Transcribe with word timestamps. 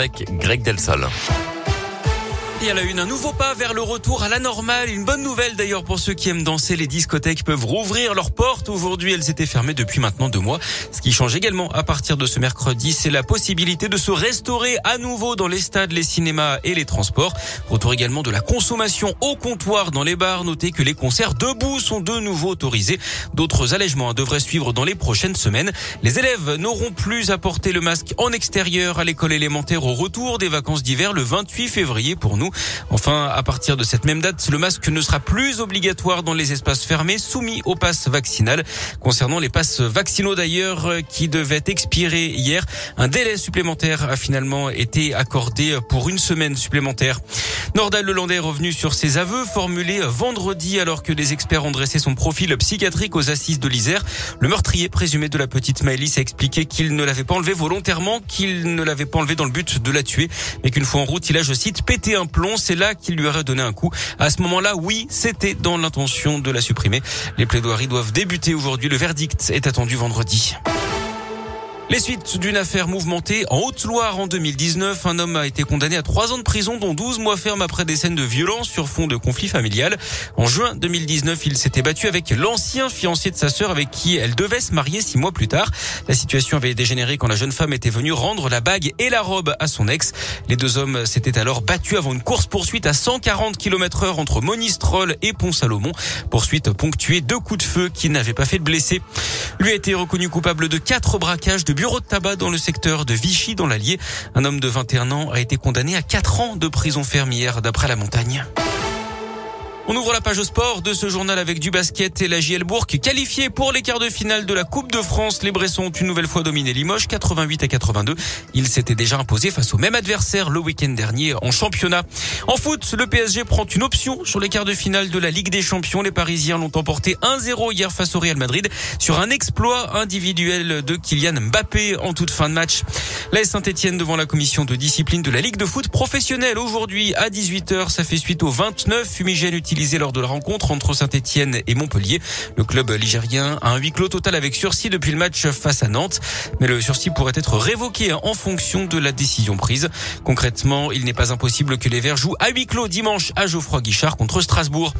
avec 0.00 0.24
Greg 0.38 0.62
Delsol. 0.62 1.06
Et 2.62 2.70
à 2.70 2.74
la 2.74 2.82
une, 2.82 2.98
un 2.98 3.06
nouveau 3.06 3.32
pas 3.32 3.54
vers 3.54 3.72
le 3.72 3.80
retour 3.80 4.22
à 4.22 4.28
la 4.28 4.38
normale. 4.38 4.90
Une 4.90 5.06
bonne 5.06 5.22
nouvelle 5.22 5.56
d'ailleurs 5.56 5.82
pour 5.82 5.98
ceux 5.98 6.12
qui 6.12 6.28
aiment 6.28 6.42
danser. 6.42 6.76
Les 6.76 6.86
discothèques 6.86 7.42
peuvent 7.42 7.64
rouvrir 7.64 8.12
leurs 8.12 8.32
portes. 8.32 8.68
Aujourd'hui, 8.68 9.14
elles 9.14 9.30
étaient 9.30 9.46
fermées 9.46 9.72
depuis 9.72 9.98
maintenant 9.98 10.28
deux 10.28 10.40
mois. 10.40 10.58
Ce 10.92 11.00
qui 11.00 11.10
change 11.10 11.34
également 11.34 11.70
à 11.70 11.84
partir 11.84 12.18
de 12.18 12.26
ce 12.26 12.38
mercredi, 12.38 12.92
c'est 12.92 13.08
la 13.08 13.22
possibilité 13.22 13.88
de 13.88 13.96
se 13.96 14.10
restaurer 14.10 14.76
à 14.84 14.98
nouveau 14.98 15.36
dans 15.36 15.48
les 15.48 15.58
stades, 15.58 15.92
les 15.92 16.02
cinémas 16.02 16.58
et 16.62 16.74
les 16.74 16.84
transports. 16.84 17.32
Retour 17.70 17.94
également 17.94 18.22
de 18.22 18.30
la 18.30 18.40
consommation 18.40 19.14
au 19.22 19.36
comptoir 19.36 19.90
dans 19.90 20.04
les 20.04 20.16
bars. 20.16 20.44
Notez 20.44 20.70
que 20.70 20.82
les 20.82 20.94
concerts 20.94 21.32
debout 21.32 21.80
sont 21.80 22.00
de 22.00 22.20
nouveau 22.20 22.50
autorisés. 22.50 23.00
D'autres 23.32 23.72
allègements 23.72 24.12
devraient 24.12 24.38
suivre 24.38 24.74
dans 24.74 24.84
les 24.84 24.94
prochaines 24.94 25.34
semaines. 25.34 25.72
Les 26.02 26.18
élèves 26.18 26.56
n'auront 26.56 26.92
plus 26.92 27.30
à 27.30 27.38
porter 27.38 27.72
le 27.72 27.80
masque 27.80 28.12
en 28.18 28.32
extérieur 28.32 28.98
à 28.98 29.04
l'école 29.04 29.32
élémentaire 29.32 29.86
au 29.86 29.94
retour 29.94 30.36
des 30.36 30.48
vacances 30.48 30.82
d'hiver 30.82 31.14
le 31.14 31.22
28 31.22 31.68
février 31.68 32.16
pour 32.16 32.36
nous. 32.36 32.49
Enfin, 32.90 33.30
à 33.32 33.42
partir 33.42 33.76
de 33.76 33.84
cette 33.84 34.04
même 34.04 34.20
date, 34.20 34.48
le 34.50 34.58
masque 34.58 34.88
ne 34.88 35.00
sera 35.00 35.20
plus 35.20 35.60
obligatoire 35.60 36.22
dans 36.22 36.34
les 36.34 36.52
espaces 36.52 36.84
fermés 36.84 37.18
soumis 37.18 37.62
au 37.64 37.74
pass 37.74 38.08
vaccinal. 38.08 38.64
Concernant 39.00 39.38
les 39.38 39.48
passes 39.48 39.80
vaccinaux 39.80 40.34
d'ailleurs, 40.34 40.86
euh, 40.86 41.00
qui 41.00 41.28
devaient 41.28 41.62
expirer 41.66 42.26
hier, 42.26 42.64
un 42.96 43.08
délai 43.08 43.36
supplémentaire 43.36 44.08
a 44.08 44.16
finalement 44.16 44.70
été 44.70 45.14
accordé 45.14 45.78
pour 45.88 46.08
une 46.08 46.18
semaine 46.18 46.56
supplémentaire. 46.56 47.20
Nordal 47.74 48.04
Lelandais 48.04 48.36
est 48.36 48.40
revenu 48.40 48.72
sur 48.72 48.94
ses 48.94 49.18
aveux 49.18 49.44
formulés 49.44 50.00
vendredi 50.00 50.80
alors 50.80 51.02
que 51.02 51.12
les 51.12 51.32
experts 51.32 51.64
ont 51.64 51.70
dressé 51.70 51.98
son 51.98 52.14
profil 52.14 52.56
psychiatrique 52.56 53.14
aux 53.14 53.30
assises 53.30 53.60
de 53.60 53.68
l'Isère. 53.68 54.04
Le 54.40 54.48
meurtrier 54.48 54.88
présumé 54.88 55.28
de 55.28 55.38
la 55.38 55.46
petite 55.46 55.82
Maëlys 55.82 56.18
a 56.18 56.20
expliqué 56.20 56.66
qu'il 56.66 56.96
ne 56.96 57.04
l'avait 57.04 57.24
pas 57.24 57.34
enlevé 57.34 57.52
volontairement, 57.52 58.20
qu'il 58.26 58.74
ne 58.74 58.82
l'avait 58.82 59.06
pas 59.06 59.18
enlevé 59.20 59.36
dans 59.36 59.44
le 59.44 59.50
but 59.50 59.82
de 59.82 59.90
la 59.90 60.02
tuer, 60.02 60.28
mais 60.64 60.70
qu'une 60.70 60.84
fois 60.84 61.02
en 61.02 61.04
route, 61.04 61.28
il 61.30 61.36
a, 61.36 61.42
je 61.42 61.54
cite, 61.54 61.82
pété 61.82 62.16
un 62.16 62.26
plomb. 62.26 62.39
C'est 62.56 62.74
là 62.74 62.94
qu'il 62.94 63.16
lui 63.16 63.26
aurait 63.26 63.44
donné 63.44 63.62
un 63.62 63.72
coup. 63.72 63.90
À 64.18 64.30
ce 64.30 64.40
moment-là, 64.42 64.74
oui, 64.76 65.06
c'était 65.10 65.54
dans 65.54 65.76
l'intention 65.76 66.38
de 66.38 66.50
la 66.50 66.60
supprimer. 66.60 67.02
Les 67.38 67.46
plaidoiries 67.46 67.88
doivent 67.88 68.12
débuter 68.12 68.54
aujourd'hui. 68.54 68.88
Le 68.88 68.96
verdict 68.96 69.50
est 69.50 69.66
attendu 69.66 69.96
vendredi. 69.96 70.54
Les 71.90 71.98
suites 71.98 72.38
d'une 72.38 72.56
affaire 72.56 72.86
mouvementée 72.86 73.44
en 73.50 73.58
Haute-Loire 73.58 74.20
en 74.20 74.28
2019. 74.28 75.06
Un 75.06 75.18
homme 75.18 75.34
a 75.34 75.44
été 75.44 75.64
condamné 75.64 75.96
à 75.96 76.02
trois 76.02 76.32
ans 76.32 76.38
de 76.38 76.44
prison, 76.44 76.76
dont 76.76 76.94
12 76.94 77.18
mois 77.18 77.36
ferme 77.36 77.62
après 77.62 77.84
des 77.84 77.96
scènes 77.96 78.14
de 78.14 78.22
violence 78.22 78.68
sur 78.68 78.88
fond 78.88 79.08
de 79.08 79.16
conflit 79.16 79.48
familial. 79.48 79.98
En 80.36 80.46
juin 80.46 80.76
2019, 80.76 81.46
il 81.46 81.58
s'était 81.58 81.82
battu 81.82 82.06
avec 82.06 82.30
l'ancien 82.30 82.88
fiancé 82.90 83.32
de 83.32 83.36
sa 83.36 83.48
sœur 83.48 83.72
avec 83.72 83.90
qui 83.90 84.16
elle 84.16 84.36
devait 84.36 84.60
se 84.60 84.72
marier 84.72 85.00
six 85.00 85.18
mois 85.18 85.32
plus 85.32 85.48
tard. 85.48 85.68
La 86.08 86.14
situation 86.14 86.56
avait 86.56 86.74
dégénéré 86.74 87.18
quand 87.18 87.28
la 87.28 87.36
jeune 87.36 87.52
femme 87.52 87.72
était 87.72 87.90
venue 87.90 88.12
rendre 88.12 88.48
la 88.48 88.60
bague 88.60 88.92
et 88.98 89.10
la 89.10 89.22
robe 89.22 89.54
à 89.58 89.66
son 89.66 89.88
ex. 89.88 90.12
Les 90.48 90.56
deux 90.56 90.78
hommes 90.78 91.06
s'étaient 91.06 91.38
alors 91.38 91.62
battus 91.62 91.98
avant 91.98 92.12
une 92.12 92.22
course 92.22 92.46
poursuite 92.46 92.86
à 92.86 92.92
140 92.92 93.56
km 93.56 94.04
heure 94.04 94.18
entre 94.18 94.40
Monistrol 94.40 95.16
et 95.22 95.32
Pont-Salomon. 95.32 95.92
Poursuite 96.30 96.70
ponctuée 96.72 97.20
deux 97.20 97.38
coups 97.38 97.64
de 97.64 97.70
feu 97.70 97.90
qui 97.92 98.08
n'avaient 98.10 98.34
pas 98.34 98.44
fait 98.44 98.58
de 98.58 98.64
blessés. 98.64 99.02
Lui 99.58 99.70
a 99.70 99.74
été 99.74 99.94
reconnu 99.94 100.28
coupable 100.28 100.68
de 100.68 100.78
quatre 100.78 101.18
braquages 101.18 101.64
de 101.64 101.72
bureau 101.72 102.00
de 102.00 102.04
tabac 102.06 102.36
dans 102.36 102.50
le 102.50 102.58
secteur 102.58 103.04
de 103.04 103.14
Vichy 103.14 103.54
dans 103.54 103.66
l'Allier. 103.66 103.98
Un 104.34 104.44
homme 104.44 104.60
de 104.60 104.68
21 104.68 105.10
ans 105.10 105.30
a 105.30 105.40
été 105.40 105.56
condamné 105.56 105.96
à 105.96 106.02
4 106.02 106.40
ans 106.40 106.56
de 106.56 106.68
prison 106.68 107.04
fermière 107.04 107.62
d'après 107.62 107.88
la 107.88 107.96
montagne. 107.96 108.44
On 109.92 109.96
ouvre 109.96 110.12
la 110.12 110.20
page 110.20 110.40
sport 110.44 110.82
de 110.82 110.94
ce 110.94 111.08
journal 111.08 111.36
avec 111.36 111.58
du 111.58 111.72
basket 111.72 112.22
et 112.22 112.28
la 112.28 112.38
JL 112.38 112.62
Bourg 112.62 112.86
qualifiée 112.86 113.50
pour 113.50 113.72
les 113.72 113.82
quarts 113.82 113.98
de 113.98 114.08
finale 114.08 114.46
de 114.46 114.54
la 114.54 114.62
Coupe 114.62 114.92
de 114.92 115.02
France. 115.02 115.42
Les 115.42 115.50
Bressons 115.50 115.82
ont 115.82 115.90
une 115.90 116.06
nouvelle 116.06 116.28
fois 116.28 116.44
dominé 116.44 116.72
Limoges 116.72 117.08
88 117.08 117.64
à 117.64 117.66
82. 117.66 118.14
Ils 118.54 118.68
s'étaient 118.68 118.94
déjà 118.94 119.18
imposés 119.18 119.50
face 119.50 119.74
au 119.74 119.78
même 119.78 119.96
adversaire 119.96 120.48
le 120.48 120.60
week-end 120.60 120.90
dernier 120.90 121.34
en 121.42 121.50
championnat. 121.50 122.04
En 122.46 122.56
foot, 122.56 122.94
le 122.96 123.08
PSG 123.08 123.42
prend 123.42 123.64
une 123.64 123.82
option 123.82 124.24
sur 124.24 124.38
les 124.38 124.48
quarts 124.48 124.64
de 124.64 124.74
finale 124.74 125.10
de 125.10 125.18
la 125.18 125.32
Ligue 125.32 125.50
des 125.50 125.60
Champions. 125.60 126.02
Les 126.02 126.12
Parisiens 126.12 126.56
l'ont 126.56 126.70
emporté 126.76 127.16
1-0 127.22 127.72
hier 127.72 127.90
face 127.90 128.14
au 128.14 128.20
Real 128.20 128.36
Madrid 128.36 128.68
sur 129.00 129.18
un 129.18 129.30
exploit 129.30 129.98
individuel 129.98 130.84
de 130.84 130.94
Kylian 130.94 131.32
Mbappé 131.32 131.96
en 131.96 132.14
toute 132.14 132.30
fin 132.30 132.48
de 132.48 132.54
match. 132.54 132.82
La 133.32 133.42
Saint-Etienne 133.42 133.98
devant 133.98 134.14
la 134.14 134.26
commission 134.26 134.64
de 134.64 134.76
discipline 134.76 135.22
de 135.22 135.32
la 135.32 135.40
Ligue 135.40 135.56
de 135.56 135.66
foot 135.66 135.88
professionnelle 135.88 136.58
aujourd'hui 136.58 137.12
à 137.16 137.28
18h. 137.28 137.88
Ça 137.88 138.04
fait 138.04 138.18
suite 138.18 138.44
au 138.44 138.50
29 138.50 139.08
fumigènes 139.08 139.54
utilisés 139.54 139.79
lors 139.98 140.12
de 140.12 140.20
la 140.20 140.26
rencontre 140.26 140.72
entre 140.72 140.92
Saint-Etienne 140.94 141.62
et 141.66 141.74
Montpellier. 141.74 142.20
Le 142.56 142.64
club 142.64 142.90
ligérien 142.90 143.58
a 143.62 143.70
un 143.70 143.78
huis 143.78 143.92
clos 143.92 144.08
total 144.08 144.34
avec 144.34 144.54
sursis 144.54 144.90
depuis 144.90 145.10
le 145.10 145.16
match 145.16 145.46
face 145.46 145.82
à 145.82 145.88
Nantes. 145.88 146.20
Mais 146.60 146.66
le 146.66 146.80
sursis 146.80 147.10
pourrait 147.10 147.32
être 147.34 147.56
révoqué 147.56 148.12
en 148.12 148.34
fonction 148.34 148.84
de 148.84 148.98
la 148.98 149.12
décision 149.12 149.56
prise. 149.56 149.88
Concrètement, 150.24 150.92
il 150.92 151.04
n'est 151.04 151.14
pas 151.14 151.32
impossible 151.32 151.78
que 151.78 151.88
les 151.88 152.00
Verts 152.00 152.18
jouent 152.18 152.36
à 152.40 152.50
huis 152.50 152.66
clos 152.66 152.88
dimanche 152.88 153.32
à 153.36 153.46
Geoffroy 153.46 153.80
Guichard 153.80 154.16
contre 154.16 154.42
Strasbourg. 154.42 154.92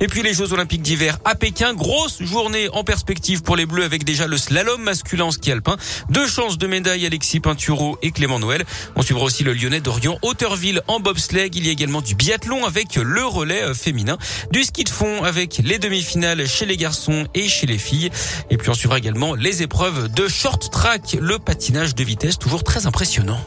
Et 0.00 0.06
puis 0.06 0.22
les 0.22 0.34
Jeux 0.34 0.52
Olympiques 0.52 0.82
d'hiver 0.82 1.18
à 1.24 1.34
Pékin. 1.34 1.74
Grosse 1.74 2.22
journée 2.22 2.68
en 2.72 2.84
perspective 2.84 3.42
pour 3.42 3.56
les 3.56 3.66
Bleus 3.66 3.84
avec 3.84 4.04
déjà 4.04 4.26
le 4.26 4.36
slalom 4.36 4.82
masculin 4.82 5.30
ski 5.30 5.50
alpin. 5.50 5.76
Deux 6.10 6.28
chances 6.28 6.58
de 6.58 6.66
médaille 6.66 7.06
Alexis 7.06 7.40
Pinturo 7.40 7.98
et 8.02 8.12
Clément 8.12 8.38
Noël. 8.38 8.64
On 8.94 9.02
suivra 9.02 9.24
aussi 9.24 9.42
le 9.42 9.52
Lyonnais 9.52 9.80
d'Orient 9.80 10.18
Hauteurville 10.22 10.82
en 10.86 11.00
bobsleigh. 11.00 11.50
Il 11.54 11.66
y 11.66 11.70
a 11.70 11.72
également 11.72 12.02
du 12.02 12.14
biathlon 12.14 12.64
avec 12.64 12.96
le 12.96 13.24
relais 13.24 13.62
euh, 13.62 13.74
féminin, 13.74 14.17
du 14.50 14.64
ski 14.64 14.84
de 14.84 14.88
fond 14.88 15.24
avec 15.24 15.60
les 15.64 15.78
demi-finales 15.78 16.46
chez 16.46 16.66
les 16.66 16.76
garçons 16.76 17.26
et 17.34 17.48
chez 17.48 17.66
les 17.66 17.78
filles. 17.78 18.10
Et 18.50 18.56
puis 18.56 18.70
on 18.70 18.74
suivra 18.74 18.98
également 18.98 19.34
les 19.34 19.62
épreuves 19.62 20.12
de 20.12 20.28
short 20.28 20.70
track, 20.70 21.16
le 21.20 21.38
patinage 21.38 21.94
de 21.94 22.04
vitesse, 22.04 22.38
toujours 22.38 22.64
très 22.64 22.86
impressionnant. 22.86 23.40